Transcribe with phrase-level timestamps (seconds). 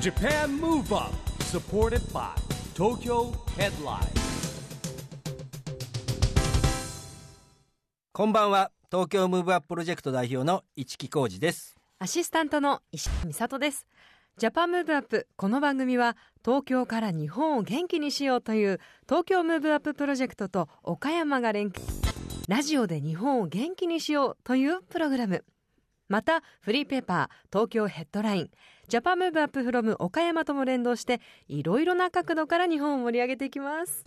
[0.00, 1.10] JAPAN MOVE UP
[1.44, 2.20] SUPPORTED BY
[2.74, 4.00] TOKYO HEADLINE
[8.10, 13.86] こんばんは東京ムーブアッププロジェクト代表の一木広治ですアシスタントの石井美里です。
[14.38, 15.28] JAPAN MOVE UP。
[15.36, 21.86] この番組は東京から日本を元気にしようという東京ムーブアッププロジェクトと岡山が連携。
[22.48, 25.44] ラジオで日本を元気にしようというプログラム。
[26.10, 28.50] また、フリーペーパー、東京ヘッドライン、
[28.90, 34.04] JAPAN MOVE UP from 岡山とも連動して、いろいろな角度から日本を盛り上げていきます。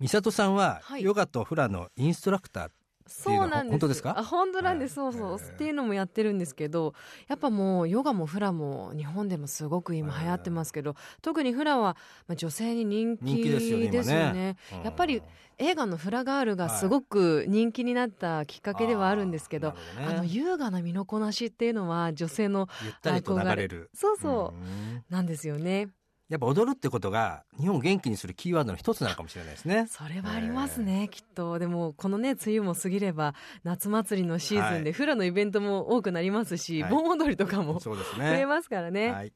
[0.00, 2.70] 美里さんは、はいヨガとフラのインストラクター
[3.06, 3.70] そうなんです。
[3.70, 4.18] 本当ですか？
[4.18, 5.00] あ本当なんです。
[5.00, 5.38] はそそう。
[5.38, 6.94] いうっていうのもやってるんですけど、
[7.28, 11.96] やっぱもうヨガもフラも日本でもすごく今流行ってますけど、特にフラは
[12.26, 14.56] まあ女性に人気ですよねよ今ね。
[14.84, 15.22] やっぱり
[15.58, 20.16] 映画のフラガールがすごく人気になったきっかけではあるんですけど、あーなるほどね。
[20.16, 23.90] あの優雅な身のこなしっていうのは女性のゆったりと流れる。
[23.94, 25.04] そうそう、ん。
[25.08, 25.88] なんですよね。
[26.28, 29.86] やっぱ踊るってことが日本を元気にするキーワードの一つなのかもしれないですね。
[29.90, 31.58] それはありますね、きっと。
[31.58, 34.92] でも、このね、梅雨も過ぎれば、夏祭りのシーズンで、はい。
[34.92, 36.90] フラのイベントも多くなりますし、はい。
[36.90, 39.02] 盆踊りとかもそうです増えねますからね。
[39.02, 39.12] はい。
[39.12, 39.32] はい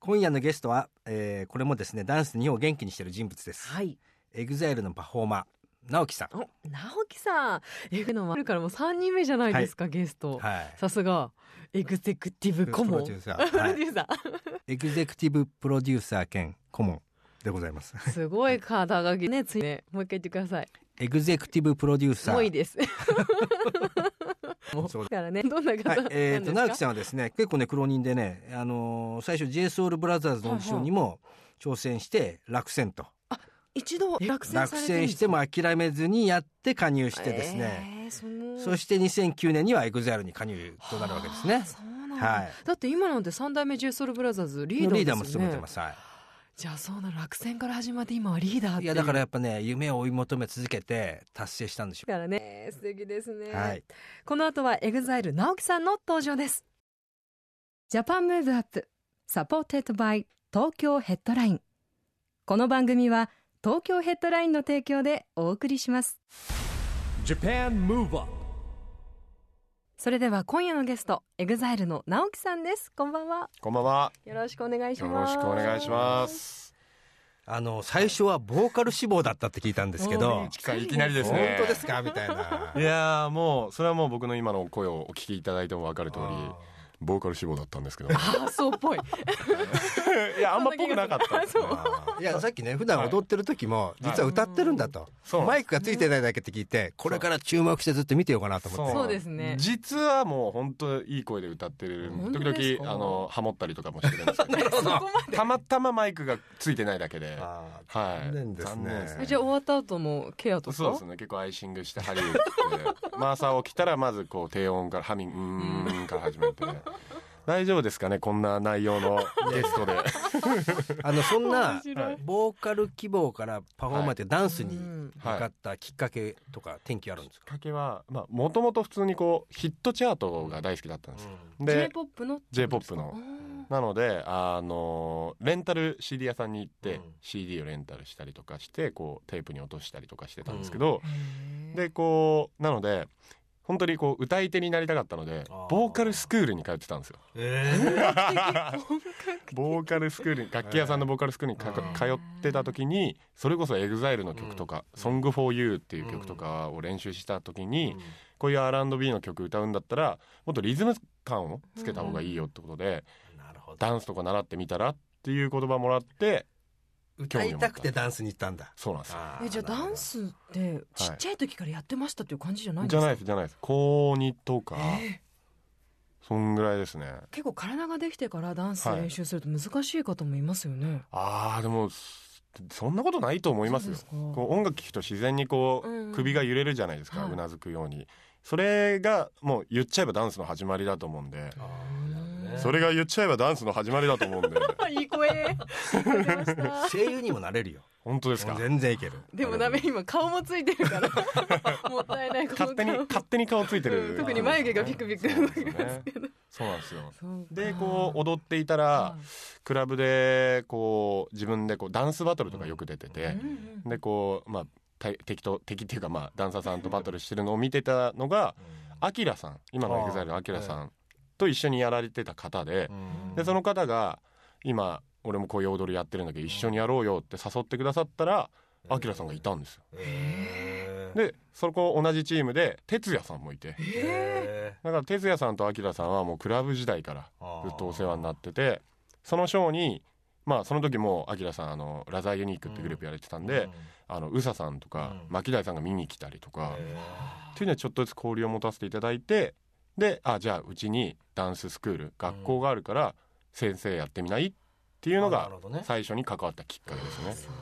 [0.00, 3.70] 今夜のゲストは、えーこれもですねダンスで日本を元気にしている人物です、
[4.34, 5.44] EXILE のパフォーマー
[5.88, 7.60] 直樹さんお、直樹さん。
[7.90, 10.38] えぐのはあるからもう3人目じゃないですか、ゲスト。
[10.38, 11.32] はいさすが、
[11.72, 12.92] エグゼクティブ顧問。
[12.92, 14.06] プロデューサープロはいデューサー。
[14.66, 17.02] エグゼクティブプロデューサー兼顧問
[17.42, 19.84] でございますすごい肩書きね、ついね。
[19.92, 20.68] もう一回言ってください。
[20.98, 22.78] エグゼクティブプロデューサーもういいです。
[24.88, 31.20] そうだからね、どんな方はないえー、と直樹さんはですね結構ね苦労人でね、あのー最初 JSOULBROTHERS のオーディションにも
[31.60, 33.06] 挑戦して落選と
[33.74, 37.94] 一度落選落選しても諦めずにやって加入してですね、えー
[38.58, 41.64] そして2009年には EXILE に加入となるわけですね。
[42.18, 42.52] はい。
[42.64, 44.98] だって今なんて三代目 J SOUL BROTHERS リーダーね。
[44.98, 45.94] リーダーも務めてます、は
[46.56, 53.82] じゃあそうなの落選から始まって今はリーダーっい、ていやだからやっぱね夢を追い求め続けて達成したんでしょだからね素敵ですね、うはい。
[54.24, 56.64] この後は EXILE 直樹さんの登場です。
[57.88, 58.86] Japan Move Up
[59.26, 61.60] supported by 東京ヘッドライン
[62.44, 63.30] この番組は
[63.64, 66.20] 東京ヘッドラインの提供でお送りします。
[67.24, 68.26] JAPAN MOVE UP
[69.96, 72.92] それでは今夜のゲスト EXILE の直樹さんです。
[72.94, 73.48] こんばんは。
[73.62, 74.12] こんばんは。
[74.26, 75.36] よろしくお願いしよます。
[75.36, 76.74] ろしくお願いします。
[77.46, 80.44] あの最初はボーカル志望だったって聞いたんですけど。
[80.44, 80.86] い。
[80.86, 81.56] きなりです本ね。
[81.58, 82.02] 当ですか？
[82.02, 82.74] みたいな。
[82.76, 86.24] いやーもう、それはもう僕の今の声をお聞きいただいても分かる通り。
[86.26, 86.54] あ、
[87.04, 88.10] ボーカル志望だったんですけど。
[88.14, 88.98] あそうっぽい
[90.38, 91.64] いや、あんまっぽくなかったですね。
[92.20, 102.10] いやさっきね普段踊ってる時も実は歌ってるんだと、そうマイクがついてないだけって聞いてこれから注目してずっと見てようかなと思ってそうですね実はもう本当いい声で歌ってる。
[102.14, 105.00] 本当時々、あの、ハモったりとかもしてるんですけど。
[105.32, 107.36] たまたまマイクがついてないだけで。
[107.36, 108.32] はい。
[108.32, 108.76] 残念です
[109.18, 110.76] ねじゃあ終わった後もケアとか？
[110.76, 111.16] そうですね。
[111.16, 112.38] 結構アイシングして、針打って、
[113.18, 116.64] マーサー起きたら、まずこう、低音から、ハミング、うーんから始めて。
[117.46, 119.18] 大丈夫ですかねこんな内容の
[119.52, 119.92] ゲストで。
[121.04, 121.82] あのそんな
[122.24, 125.12] ボーカル希望からパフォーマーってダンスにうん。
[125.14, 131.28] 向かったきっかけとか転機あるんですか、きっかけは、まあ、もともと普通にこう、ヒットチャートが大好きだったんです。
[131.60, 133.14] で、J-POP の J-POP の。
[133.68, 137.14] なので、あの、レンタル CD 屋さんに行って、うん。
[137.20, 141.00] CD をレンタルしたりとかして、こう、テープに落としたりとかしてたんですけど、
[141.74, 143.08] でで、こう、なので、
[143.64, 147.18] 本当にこう、歌い手になりたかったのでボーカルスクールに通ってたんですよ。
[147.34, 147.74] え
[149.52, 157.96] ボーカルスクールに、楽器屋さんのボーカルスクールにか通ってた時に、それこそ EXILE の曲とか、Song for You っていう曲とかを練習した時に、
[158.38, 163.04] こういう R&B の曲歌うんだったら、もっとリズム感をつけた方がいいよってことで、
[163.78, 166.46] ダンスとか習ってみたらっていう言葉もらって、
[167.16, 169.18] 歌いたくてダンスに行ったんだそうなんですよ。
[169.44, 173.00] えじゃあダンスってちっちゃい時からやってましたっていう感じじゃないんですか？
[173.00, 173.58] じゃないです、じゃないです。
[173.60, 174.76] 高2とか、
[176.26, 177.12] そんぐらいですね。
[177.30, 181.88] 結構体ができてからダンス練習すると難しい方もいますよね、ああ、でも、
[182.70, 183.96] そんなことないと思いますよ。
[184.34, 188.06] こう音楽聴くと自然にこう、うん首が揺れるじゃないですか、はいうなずくように。
[188.44, 191.50] それがもう言っちゃえばダンスの始まりだと思うんで、
[192.58, 194.60] それが言っちゃえばダンスの始まりだと思うんで、
[194.90, 195.56] いい声。
[196.92, 197.80] 声優にもなれるよ。
[198.00, 198.54] 本当ですか？
[198.54, 199.12] 全然いける。
[199.32, 201.08] でもダメ今顔もついてるから。
[201.90, 204.10] もったいない勝手に、勝手に顔ついてる。
[204.10, 205.26] うん特に眉毛がピクピク。
[206.50, 207.08] そうなんですよね。
[207.18, 209.16] そうなんでこう、踊っていたら、
[209.64, 213.36] クラブで、こう、自分でこう、ダンスバトルとかよく出てて、
[213.86, 214.68] で、こう、まあ、た
[215.24, 218.54] 敵と、敵っていうか、まあ、ダンサーさんとバトルしてるのを見てたのが、
[219.00, 220.92] アキラさん、今の EXILE のアキラさん
[221.36, 222.90] と一緒にやられてた方で、
[223.36, 224.18] で、その方が、
[224.64, 228.50] 今俺もこういう踊りやってるんだけど一緒にやろうよって誘ってくださったら
[228.88, 229.82] アキラさんがいたんですよ。
[231.14, 233.76] でそこ同じチームで哲也さんもいて。
[234.82, 237.30] だから哲也さんとアキラさんはもうクラブ時代から
[237.62, 238.82] ずっとお世話になってて
[239.22, 240.02] そのショーに
[240.46, 243.68] まあその時もアキラさんあのラザーユニークってグループやれてたんで、
[244.08, 246.72] あの宇佐さんとか牧大さんが見に来たりとか。
[247.54, 249.54] っていうのはちょっとずつ交流を持たせていただいて
[249.96, 253.14] であじゃあうちにダンススクール学校があるから
[253.52, 254.46] 先生やってみない？
[254.46, 254.52] っ
[255.00, 255.52] ていうのが
[255.84, 257.54] 最初に関わったきっかけですね。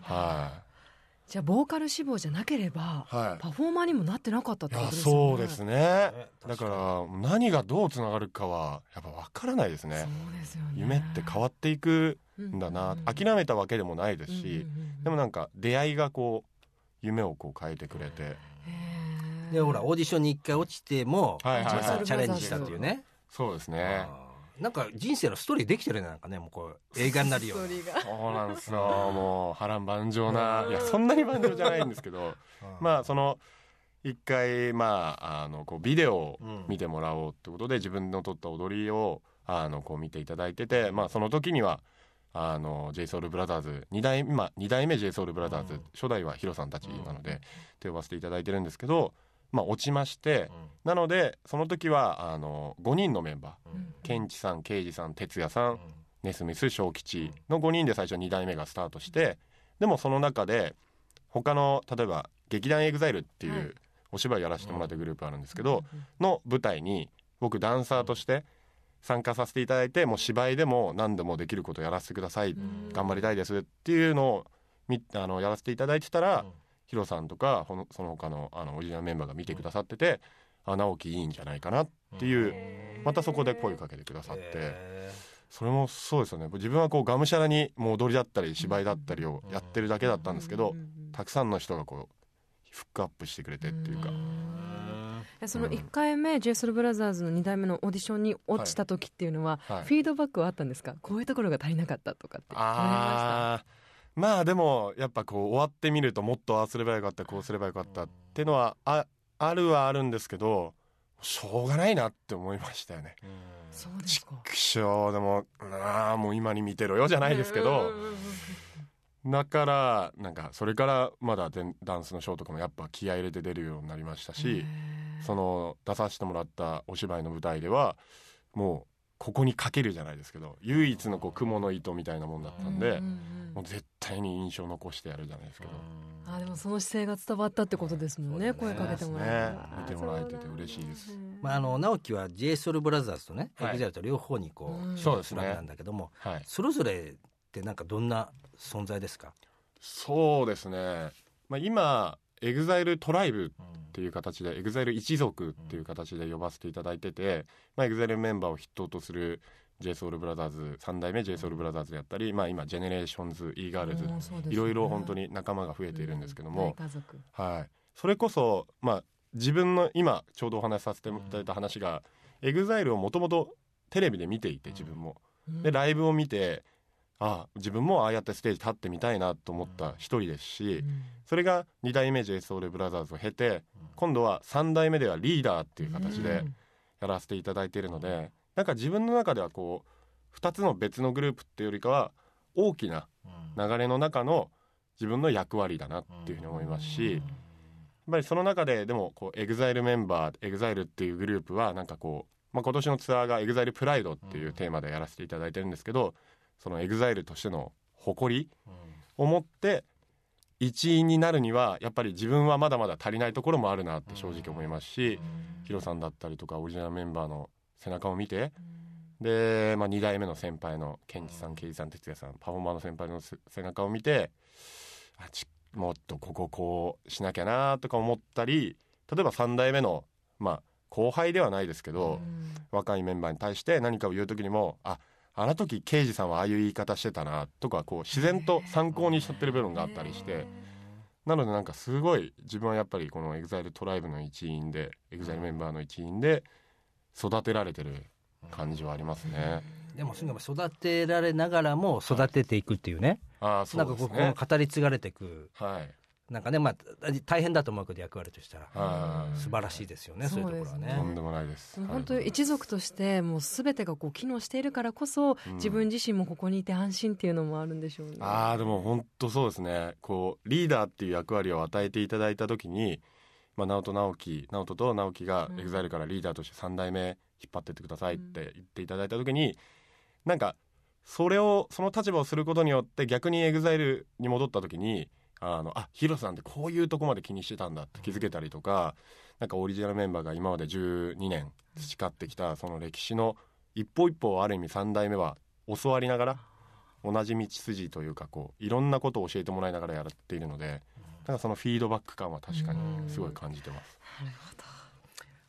[0.00, 0.69] はい、
[1.30, 5.02] じゃあボーカル志望じゃなければ、はい、パフォーマーにもなってなかったってことですね。
[5.04, 6.12] そうですね。
[6.48, 9.98] だから何がどうつながるかはやっぱ分からないですね。
[9.98, 10.70] そうですよね。
[10.74, 14.66] 夢って変わっていくんだな、諦めたわけでもないですし、
[15.04, 16.66] でもなんか出会いがこう
[17.00, 18.36] 夢をこう変えてくれて。
[19.52, 23.04] でほらオーディションに一回落ちても、はいはいはい、チャレンジしたっていうね。
[23.30, 24.04] そうですね。
[24.60, 27.66] なんか人生のストーリーできてるねなんかねもうこう映画になるような
[28.02, 28.78] そうなんですよ。
[29.12, 32.34] もう波乱万丈ないやそんなに万丈じゃないんですけど
[32.80, 33.38] まあその
[34.04, 41.80] 一回まああのこうビデオを見てもらおうってことで、自分の撮った踊りをあのこう見ていただいててまあその時には
[42.32, 47.38] あの JSOULBROTHERS 2代今2代目 JSOULBROTHERS、初代はヒロさんたちなので、っ
[47.78, 49.12] て呼ばせていただいてるんですけど
[49.52, 50.48] まあ、落ちまして、うん、
[50.84, 55.78] なのでその時はあの5人のメンバー、うん、ケンチさん刑事さん哲也さん、うん、
[56.22, 59.38] ネスミス小吉の5人で最初2代目がスタートして
[59.78, 60.74] でもその中で
[61.28, 63.74] 他の例えば劇団 EXILE っていう
[64.12, 65.84] お芝居やらせてもらったグループあるんですけど、
[66.18, 67.08] の舞台に
[67.38, 68.44] 僕ダンサーとして
[69.02, 72.56] 参加させていただいてもう芝居でも何でもできることやらせてください、
[72.92, 74.46] 頑張りたいですっていうのを
[75.14, 76.44] あのやらせていただいてたら、
[76.90, 80.20] ヒロさんとかその他のあのオリジナルメンバーが見てくださってて、
[80.64, 85.30] あ直樹いいんじゃないかなっていうまたそこで声かけてくださって。
[85.48, 86.48] それもそうですよね。
[86.52, 90.76] 自分はこうがむしゃらにもう踊りだったり芝居だったりをやってるだけだったんですけど
[91.12, 92.14] たくさんの人がこう
[92.70, 94.10] フックアップしてくれてっていうか。
[95.46, 99.76] その1回目、うん、j s o u l b r o t h e r s の2代目のオーディションに落ちた時っていうのは、はい。
[99.78, 100.94] はい、フィードバックはあったんですか？
[101.00, 103.64] こういうところが足りなかったとかってあ
[104.16, 109.06] まあでもやっぱこう終わってみるともっとああすればよかったこうすればよかったっていうのはあ
[109.38, 110.74] あるはあるんですけど
[111.22, 113.16] しょうがないなって思いましたよね。
[113.70, 115.12] そうですか。
[115.12, 117.92] でもああもう今に見てろよじゃないですけど。
[119.26, 121.50] だからなんかそれからまだ
[121.84, 124.64] ダンスのショーとかもやっぱ気合い入れて出るようになりましたし
[125.26, 127.96] その出させてもらったお芝居の舞台では
[128.54, 133.02] もうここにかけるじゃないですけど唯一のこう雲の糸みたいなもんだったんで、
[133.60, 135.72] もう絶対に印象残してやるじゃないですけど、
[136.26, 147.14] あでもその姿勢が伝わったってことですもんね、ね、声かけてもらえて、ね、見てもらえてて嬉しいです、まあ、あの直樹は j s o u l b r o t h e r s とね、はい、EXILE と両方にこう、そうですねなんだけども、はい、それぞれっ
[147.52, 149.34] てなんかどんな存在ですか？
[149.80, 151.10] そうですね、
[151.50, 157.44] まあ、今 EXILE トライブっていう形で EXILE 一族っていう形で呼ばせていただいてて、
[157.76, 159.42] まあ、EXILE メンバーを筆頭とする
[159.80, 166.76] JSOULBROTHERS3 代目 JSOULBROTHERS であったり、まあ、今 GENERATIONS e ガールズいろいろ本当に仲間が増えているんですけども、
[167.32, 169.04] はい、それこそ、まあ、
[169.34, 172.02] 自分の今ちょうどお話しさせていただいた話が、
[172.42, 173.54] EXILE をもともと
[173.90, 175.16] テレビで見ていて自分も。
[175.62, 176.62] でライブを見て
[177.18, 180.84] あ自分もああやってステージ立ってみたいなと思った一人ですし、
[181.26, 183.62] それが2代目 JSOULBROTHERS を経て
[183.96, 186.44] 今度は3代目ではリーダーっていう形で
[187.00, 189.86] やらせていただいているので、なんか自分の中ではこ
[190.34, 192.12] う2つの別のグループっていうよりかは
[192.54, 193.08] 大きな
[193.56, 194.50] 流れの中の
[194.96, 197.22] 自分の役割だなっていうふうに思いますし、やっ
[198.10, 206.12] ぱりその中ででもこう EXILE メンバー EXILE っていうグループはなんかこう、まあ、今年のツアーが EXILE プライドっていうテーマでやらせていただいてるんですけど、
[206.58, 208.50] その EXILE としての誇り
[209.16, 209.84] を持って
[210.58, 215.18] 一員になるにはやっぱり自分はまだまだ足りないところもあるなって正直思いますし、
[215.64, 217.48] ヒロさんだったりとかオリジナルメンバーの
[217.82, 218.52] 背中を見て、
[219.20, 224.30] で、まあ、2代目の先輩のケンチさんケイジさん哲也さんパフォーマーの先輩の背中を見て
[225.18, 228.76] あちもっとこここうしなきゃなとか思ったり
[229.14, 230.04] 例えば3代目の
[230.38, 232.20] まあ後輩ではないですけど、
[232.72, 234.98] 若いメンバーに対して何かを言う時にもあ
[235.36, 240.46] あの時刑事さんはああいう言い方してたなとかこう自然と参考にしちゃってる部分があったりして。
[241.26, 246.42] なのでなんかすごい自分はやっぱりこの EXILE トライブの一員で EXILE メンバーの一員で
[247.16, 248.04] 育てられてる
[248.50, 249.62] 感じはありますね。
[249.96, 256.76] でも育てられながらも育てていくっていうね、はい、あそう、ね、なんかこう語り継がれていく、はい、なんかねまあ
[257.26, 259.26] 大変だと思うけど役割としたら。
[259.34, 260.94] 素晴らしいですよねそういうところはね。
[260.96, 261.84] とんでもないです。
[261.86, 268.16] 本当一族としてもう全てがこう機能しているからこそ、自分自身もここにいて安心っていうのもあるんでしょうね。
[268.20, 269.96] ああでも本当そうですね。
[270.00, 273.00] こうリーダーっていう役割を与えていただいた時に
[273.60, 279.56] まあ、直人直樹直人と直樹が EXILE からリーダーとして3代目引っ張ってってくださいって言っていただいた時に、
[280.24, 280.56] なんか
[281.04, 285.08] それをその立場をすることによって逆に EXILE に戻った時に
[285.40, 288.94] あのあヒロさんってこういうとこまで気にしてたんだって気づけたりとか
[289.38, 293.36] なんかオリジナルメンバーが今まで12年培ってきたその歴史の
[293.74, 295.38] 一歩一歩をある意味3代目は
[295.82, 296.36] 教わりながら
[297.02, 300.82] 同じ道筋というかこういろんなことを教えてもらいながらやっているので
[301.30, 303.98] なんかそのフィードバック感は確かにすごい感じてます。
[304.20, 304.64] なるほど。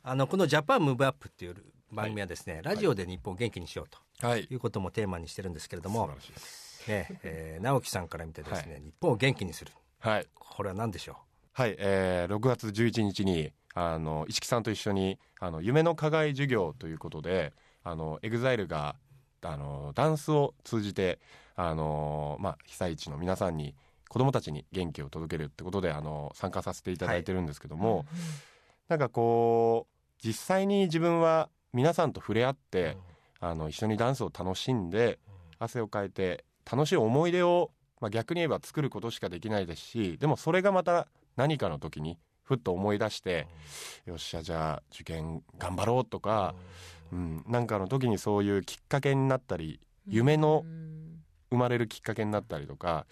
[0.04, 1.56] あのこの「ジャパンムーブアップっていう
[1.90, 3.88] 番組はですね、はい、ラジオで日本を元気にしよう
[4.20, 11.16] と、はい、いうこともテーマにしてるんですけれども、はい、ねえー、直樹さんから見てですね、はい、日本を元気にする、はい、これは何でしょう？
[11.52, 18.96] はい、えー、6月11日にあの石木さんと一緒にあの夢の課外授業ということであの EXILE が
[19.42, 21.18] あのダンスを通じて
[21.56, 23.74] あの、まあ、被災地の皆さんに
[24.12, 28.06] 子どもたちに元気を届けるってことであの参加させていただいてるんですけども、はい、
[28.88, 32.98] なんかこう実際に自分は皆さんと触れ合って、
[33.40, 35.18] うん、あの一緒にダンスを楽しんで、
[35.58, 37.70] 汗をかいて楽しい思い出を、
[38.02, 43.46] まあ、逆に言えば作ることしかできないですしでもそれがまた何かの時にふっと思い出して、
[44.06, 46.54] うん、よっしゃじゃあ受験頑張ろうとか、
[47.14, 50.66] うん、なんかの時にそういうきっかけになったり夢の
[51.48, 53.06] 生まれるきっかけになったりとか。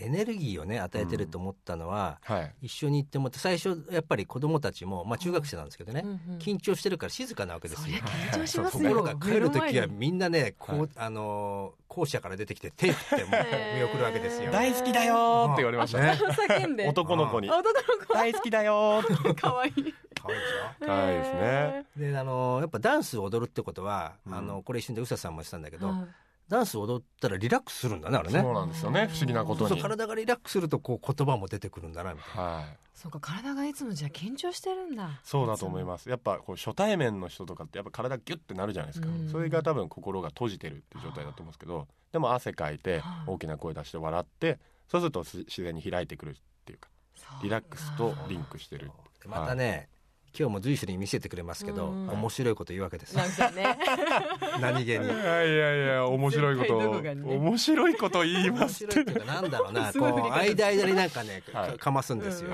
[0.00, 7.96] エネルギーをね与えてると思ったのは、うんはい、一緒に行っても最初やっぱり子供たちも、まあ、中学生なんですけどね、うんうん、緊張してるから静かなわけですよ。
[8.32, 13.30] 緊張しますところが帰る時はみんなねこう、はい、あの校舎から出てきて手振っても
[13.76, 14.52] 見送るわけですよ。
[14.52, 16.18] 大好きだよって言われましたね。
[16.88, 17.48] 男の子に。
[17.50, 19.02] 男の子大好きだよ
[19.40, 19.94] 可愛いい。
[20.20, 20.86] 可愛いでしょ？
[20.86, 21.84] 可愛いですね。
[21.96, 25.92] であのやっぱダンスを踊るってことは、あのこれ一瞬で宇佐さんもしたんだけど。
[26.48, 28.40] ダンス踊ったらリラックスするんだねあれね。
[28.40, 29.80] そうなんですよね不思議なことに。
[29.80, 35.20] 体がリラックスするとこう言葉も出てくるんだなみたいな、はい、そうか体がいつもじゃあ緊張してるんだ。
[35.22, 36.08] そうだと思います。
[36.08, 46.88] やっぱこう初対面の人とかってやっぱ体ギュッてなるじゃないですか、それが多分心が閉じてるっていう状態だと思うんですけどでも汗かいて大きな声出して笑ってそうすると自然に開いてくるっていうか
[47.42, 48.90] リラックスとリンクしてる
[49.26, 49.88] またね、
[50.38, 53.16] 今日も随所に見せてくれますけど、面白いこと言うわけです。
[54.60, 55.04] 何気に。
[55.04, 59.02] いやいやいや面白いこと、ね、面白いこと言いますって。
[59.24, 59.90] なんだろうな。
[59.98, 62.50] こう間間になんかね、 はい、かますんですよ、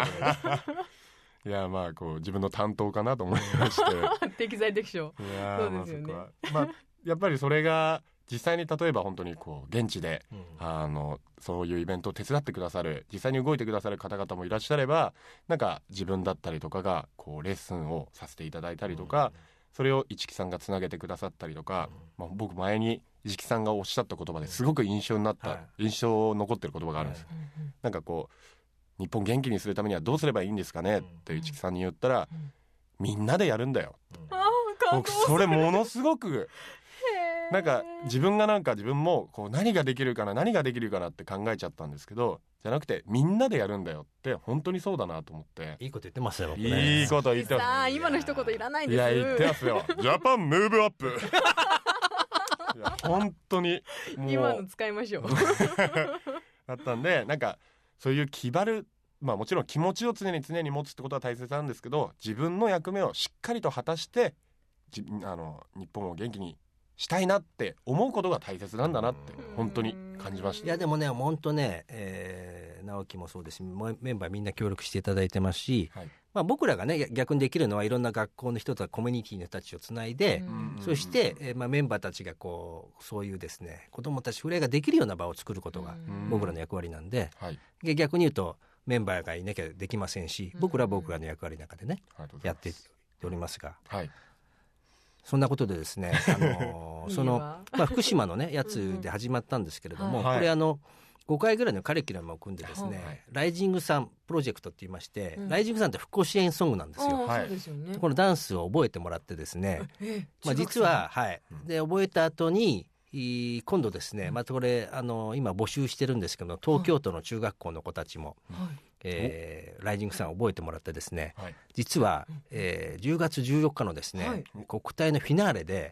[1.45, 4.29] いやまあこう自分の担当かなと思いまして。
[4.39, 5.13] 適材適所。
[5.21, 6.15] いやそうですよね、
[6.55, 6.69] まあ、
[7.05, 15.13] やっぱりそれが実際に例えば本当にこう現地で、うん、あのそういうイベントを手伝ってくださる実際に動いてくださる方々もいらっしゃれば
[15.47, 19.33] なんか自分だったりとかがこうレッスンをさせていただいたりとか、うん、
[19.73, 27.35] それを市木さんがつなげてくださったりとか、うん、まあ、僕前に市木さんがおっしゃった言葉ですごく印象になった、はい、印象残ってる言葉があるんです、はい、
[27.83, 30.99] なんかこう日本元気にするためにはどうすればいいんですかね？
[30.99, 32.29] って市木さんに言ったら、
[33.01, 33.97] みんなでやるんだよ、
[34.93, 36.49] 僕それものすごく
[37.53, 45.77] なんか自分がなんか自分もこう何ができるかな何ができるかなって考えちゃったんですけどじゃなくてみんなでやるんだよって本当にそうだなと思って。
[45.81, 47.91] いいこと言ってますよ、ね、いいこと言ってます。
[47.91, 48.95] 今の一言いらないです。
[48.95, 49.85] いや言ってますよ。
[50.01, 51.09] ジャパンムーブアップ。
[52.77, 53.83] いや本当に
[54.17, 55.25] 今の使いましょう。
[56.67, 57.59] だったんでなんか
[57.99, 58.87] そういう気張る
[59.21, 64.35] まあもちろん気持ちを常に常に持つってことは大切なんですけど自分の役目をしっかりと果たして
[65.25, 66.57] あの日本を元気に
[66.97, 70.67] したいなって思うことが大切なんだなって本当に感じました。
[70.67, 73.63] いやでもね本当ね、えー、直樹もそうですし
[74.01, 80.45] メンバーみんな協力していただいてますし、はい、まあ、僕らがね逆にできるのはいろんな学校の人とかコミュニティの人たちをつないで
[80.81, 85.95] そして、えーまあ、メンバーたちがこうそういうですね子どもたち触れができるような場を作ることが
[86.31, 92.03] 僕らの役割なんで、はい、逆に言うとメンバーがいなきゃできませんし僕らは僕らの役割の中でね
[92.43, 92.73] やって
[93.25, 93.77] おりますが。
[93.89, 94.11] はい
[95.25, 100.79] そんなことでですね、 あのそのまあ、 福島のねやつで始まったんですけれども、これあの
[101.27, 107.27] 5回ぐらいのカリキュラムを組んでですね、はい、ライジングさんプロジェクトって言いまして、うん、ライジングさんって復興支援ソングなんですよ。
[107.27, 107.49] はい、
[107.99, 109.89] このダンスを覚えてもらってですね、
[110.45, 112.87] まあ、実は、はい、で覚えた後に
[113.65, 118.69] 今度ですね、またこれあの今募集してるんですけど東京都の中学校の子たちも、はい、
[119.05, 125.91] えー、ライジングさん覚えてもらってですね、はい、実は、えー、10月14日のですね、はい、国体のフィナーレで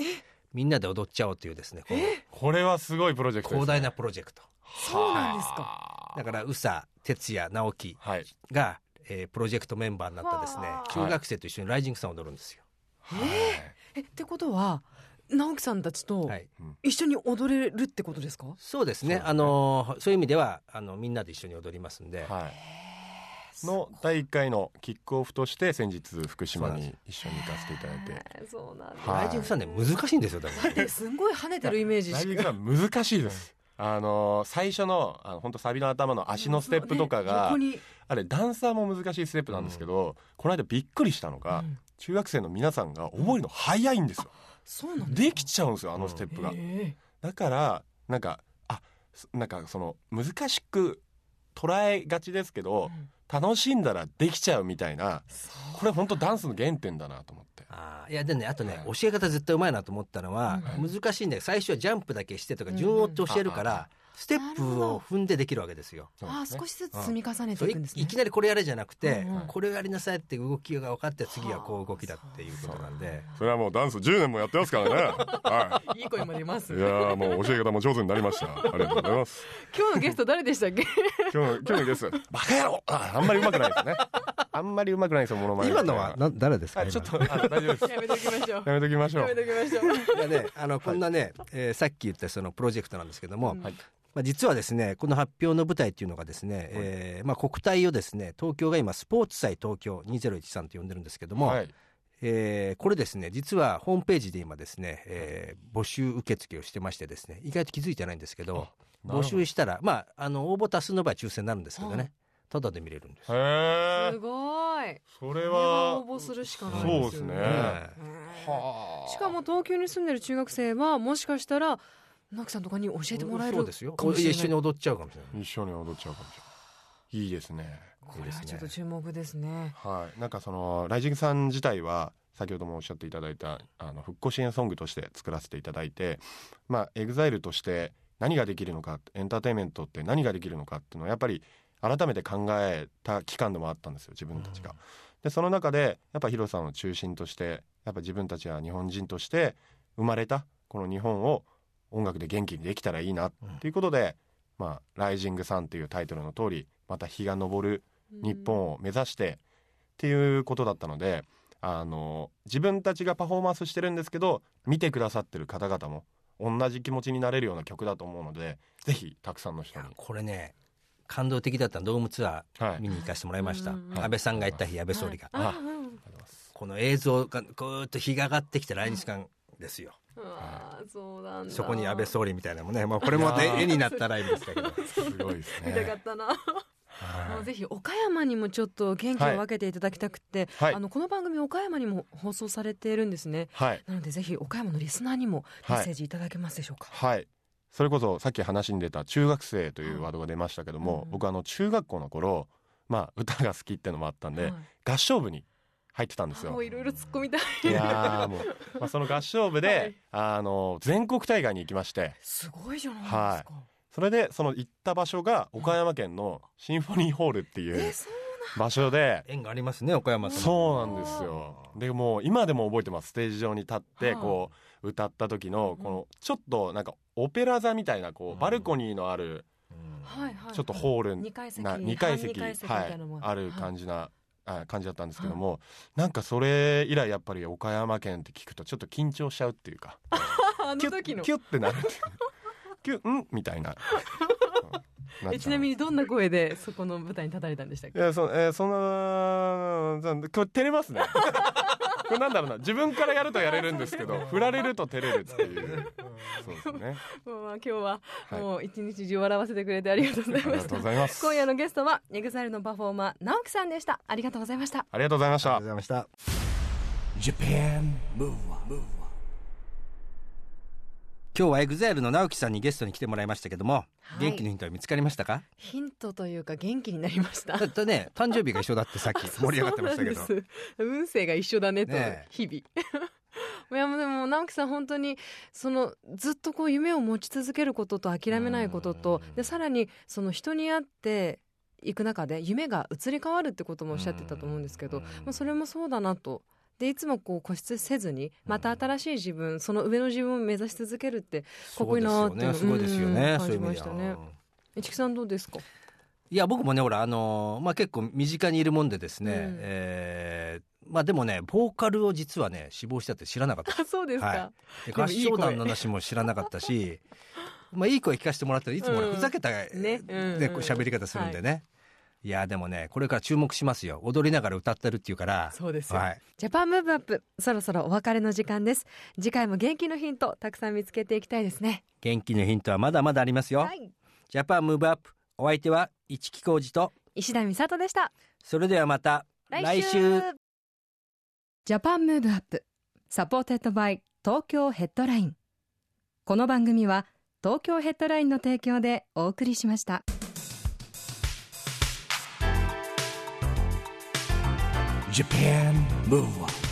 [0.53, 1.83] みんなで踊っちゃおうというですね
[2.31, 4.43] これはすごいプロジェクト、ね、広大なプロジェクト。
[4.75, 8.25] そうなんですか、だから宇佐哲也直樹はい。
[8.51, 12.63] が、えープロジェクトメンバーになったですねはあ中学生と一緒にライジングさんを踊るんですよ。
[13.95, 14.83] えってことは
[15.29, 16.49] 直樹さんたちとはい、
[16.83, 19.17] 一緒に踊れるってことですか、そうですね。
[19.17, 19.29] そうですね。
[19.29, 22.82] あのーそういう意味ではあのみんなで一緒に踊りますんで、はい
[23.67, 28.47] の第1回のキックオフとして先日福島に一緒に行かせていただいて。
[28.51, 29.23] そうなんだはい。
[29.23, 32.19] ライジングさんね難しいんですよだからだってすんごい跳ねてるイメージしか。
[32.19, 33.55] ライジングさん難しいです。
[33.79, 37.57] あの最初のあの本当サビの頭の足のステップとかねが
[38.09, 41.79] あれダンサーも難しいステップなんですけど、この間びっくりしたのが、うん。
[41.99, 44.31] 中学生の皆さんが覚えるの早いんですよ。
[44.65, 48.81] そうなんだできちゃうんですよあのステップが、へだからなんかあ
[49.15, 51.01] すなんかその難しく
[51.55, 55.23] 捉えがちですけーど、うん楽しんだらできちゃうみたいな
[55.73, 57.65] これ本当ダンスの原点だなと思って。
[57.71, 58.99] あーいやでねあとね、はい。
[58.99, 66.11] 教え方絶対うまいなと思ったのは、難しいんだけど最初はジャンプだけしてとか順を追って教えるから、うんステップを踏んでできるわけですよ。
[66.23, 68.03] あー少しずつ積み重ねていいくんですね。
[68.03, 69.47] いきなりこれやれじゃなくて、うんうん。
[69.47, 73.23] これをやりなさいって動きが分かって次はこう動きだっていうことなんで。
[73.39, 74.95] それはもうダンス10年もやってますからね。
[75.45, 76.01] はい。
[76.01, 78.47] いい声まで出ますいやーもう教え方も上手になりました。
[78.47, 79.45] ありがとうございます。
[79.77, 80.83] 今日のゲスト誰でしたっけ？
[80.83, 82.19] 今日の今日のゲスト。
[82.31, 82.83] バカ野郎。
[82.87, 83.95] ああんまり上手くないですね。
[84.55, 87.85] あんまり上手くないですよモノマネ今のはな誰ですか、あちょっと大丈夫です。
[87.91, 88.63] やめときましょう。
[88.67, 89.29] やめときましょう。
[89.29, 89.85] やめときましょう。
[90.15, 93.63] 今いやね、あのこんなね、えーさっき言ったそのプロジェクトなんですけども、うん。
[93.63, 93.75] はい
[94.15, 101.69] まあ、実はですねこの発表の舞台っていうのがですね、えーまあ、国体をですね東京が今スポーツ祭東京2013と呼んでるんですけども、はい。
[102.25, 108.69] えーこれですね実はホームページで今ですね、えー募集受付をしてましてですね意外と気づいてないんですけど
[109.07, 111.99] 募集したらまああの応募多数の場合は抽選になるんですけどはい。
[111.99, 112.13] ね
[112.53, 113.33] ただで見れるんです。
[113.33, 114.29] へえすご
[114.83, 115.01] い。
[115.19, 117.35] それはは応募するしかないそうですね。
[117.35, 121.81] よねへーしかも東京に住んでる中学生はもしかしたら
[122.33, 123.95] 直樹さんとかに教えてもらえるそうですよ。
[123.97, 125.43] 一緒に踊っちゃうかもしれない。
[125.43, 126.31] 一緒に踊っちゃうかも。
[126.31, 126.43] しれ
[127.19, 127.79] ないいいですね。
[128.01, 129.75] これはちょっと注目ですね。
[129.77, 130.21] はい。
[130.21, 136.19] なんかその Rising Sun 自体は先ほどもおっしゃっていただいたあの復興支援ソングとして作らせていただいて
[136.69, 141.43] まあ EXILE として何ができるのかエンターテインメントって何ができるのかっていうのはやっぱり
[141.83, 144.75] 改めて考えた期間でもあったんですよ自分たちが。
[145.23, 149.55] でその中でやっぱヒロさんを中心としてやっぱ自分たちは日本人として
[149.97, 151.45] 生まれたこの日本を
[151.93, 154.17] 音楽で元気にできたらいいなっていうことで
[154.59, 159.37] 「まあ、ライジングサン」っていうタイトルの通りまた日が昇る日本を目指してっ
[159.97, 161.23] ていうことだったので
[161.61, 166.05] あの自分たちがパフォーマンスしてるんですけど見てくださってる方々も
[166.41, 169.89] 同じ気持ちになれるような曲だと思うのでぜひたくさんの人に。
[169.97, 170.55] これね
[171.07, 172.77] 感動的だったドームツアはい。
[172.79, 175.99] ー見に行かせてもらいました、うん安倍さんが言った日安倍総理が、ああうん
[176.55, 179.27] この映像がぐーっと日が上がってきて来日館
[179.59, 179.93] ですよ、
[180.93, 181.55] そうなんだ。
[181.55, 184.71] そこに安倍総理みたいなのもね、まあ、これも絵になったライブでしたけど。
[184.87, 186.37] すごいです見たかねったなはい
[187.35, 190.75] もうぜひ岡山にもちょっと元気を分けていただきたくて、はい。
[190.75, 193.49] あのこの番組岡山にも放送されているんですね。
[193.53, 193.83] はい。
[193.87, 197.27] なのでぜひ岡山のリスナーにもメッセージいただけますでしょうか、はい。
[197.71, 201.11] それこそさっき話に出た中学生というワードが出ましたけども、うん。
[201.11, 202.49] 僕あの中学校の頃
[202.89, 204.55] まあ歌が好きってのもあったんで、はい。
[204.85, 205.45] 合唱部に
[205.93, 206.53] 入ってたんですよ。
[206.53, 207.41] もういろいろ突っ込みたい。
[207.65, 209.95] いやーもう、まあ、その合唱部で、はい。
[210.13, 212.15] あの全国大会に行きまして。
[212.23, 213.45] すごいじゃないですか、
[213.91, 217.93] それでその行った場所が岡山県のシンフォニーホールっていう
[218.57, 219.23] 場所で。
[219.29, 221.71] 縁がありますね岡山そうなんですよ。
[221.77, 223.09] でもう今でも覚えてます。
[223.09, 224.51] ステージ上に立ってはあこ
[224.83, 225.85] う歌った時のうん。
[225.85, 229.45] このちょっとなんかオペラ座みたいなこうバルコニーのある
[230.53, 231.63] ちょっとホール二階席。
[231.63, 232.99] な2階半席二階席みはい。
[233.21, 234.11] ある感じな
[234.45, 235.61] あ感じだったんですけども
[235.97, 239.99] なんかそれ以来やっぱり岡山県って聞くとちょっと緊張しちゃうっていうか
[240.65, 241.23] あの時の。
[241.23, 241.75] ッキュッてなる
[242.83, 243.27] キュッ ん？
[243.31, 243.77] みたいな。
[245.25, 245.35] うん。
[245.35, 247.99] えちなみにどんな声でそこの舞台に立たれたんでしたっけ？
[247.99, 250.01] いやそ,、えーそんな
[250.31, 251.01] これ照れますね。
[251.01, 251.21] こ
[252.13, 252.59] れなんだろうな。
[252.59, 255.87] 自分からやるとやれるんですけど振られると照れるっていう。
[256.63, 256.97] そうですね。
[257.25, 258.01] まあまあ今日はは
[258.39, 261.21] いもう一日中笑わせてくれてありがとうございありがとましたうございます。
[261.25, 264.01] 今夜のゲストは EXILE のパフォーマー直樹さんでした。
[264.07, 264.87] ありがとうございました。
[264.91, 265.57] ありがとうございました。
[265.57, 266.09] ありがとうございました。
[267.19, 269.02] Japan Move Up
[271.35, 273.87] 今日は EXILE の直樹さんにゲストに来てもらいましたけども、は
[274.21, 274.21] い。
[274.21, 275.43] 元気のヒントは見つかりましたか？
[275.57, 277.57] ヒントというか元気になりました。
[277.57, 280.21] だってね誕生日が一緒だってさっき盛り上がってましたけど。
[280.77, 281.93] 運勢が一緒だねと
[282.29, 282.59] 日々。
[283.73, 285.17] いやもうでも直樹さん本当に
[285.55, 289.35] そのずっとこう夢を持ち続けることと諦めないこととうん。
[289.35, 291.39] でさらにその人に会って
[291.83, 295.05] いく中で夢が移り変わるってこともおっしゃってたと思うんですけど、うん。
[295.05, 296.43] まあ、それもそうだなと。
[296.83, 301.43] でいつもこう固執せずにまた新しい自分その上の自分を目指し続けるって
[301.79, 304.17] かっこいいなーってすごいですよね、うん感じましたね。
[304.77, 305.61] 市木さんどうですか？
[306.29, 309.59] いや僕もねほらあのーまあ結構身近にいるもんでですね、うん。
[309.61, 313.81] えーまあでもねボーカルを実はね死亡したって知らなかった。
[313.81, 314.53] あそうですか、は
[314.89, 314.91] い。
[314.91, 315.07] い声。
[315.09, 316.99] 唱団の話も知らなかったし
[317.71, 319.15] まあいい声聞かせてもらったらいつもほらうん。
[319.15, 319.69] ふざけた、ね。
[319.73, 320.49] ねうん。
[320.49, 321.63] こう喋り方するんでね、
[322.25, 324.01] い、やでもねこれから注目しますよ。
[324.03, 325.51] 踊りながら歌ってるっていうから。
[325.53, 325.99] そうですよ。
[325.99, 328.87] はい、ジャパンムーブアップそろそろお別れの時間です。
[329.17, 331.85] 次回も元気のヒントたくさん見つけていきたいですね。
[332.01, 333.93] 元気のヒントはまだまだありますよ、はい。
[334.29, 336.93] ジャパンムーブアップお相手は市木浩二と。
[337.15, 338.13] 石田美里でした。
[338.43, 340.23] それではまた来週。
[341.65, 342.65] Japan Move Up
[343.09, 345.37] sup ported by 東京ヘッドライン
[346.25, 347.07] この番組は
[347.41, 350.03] 東京ヘッドラインの提供でお送りしました
[355.13, 356.72] Japan Move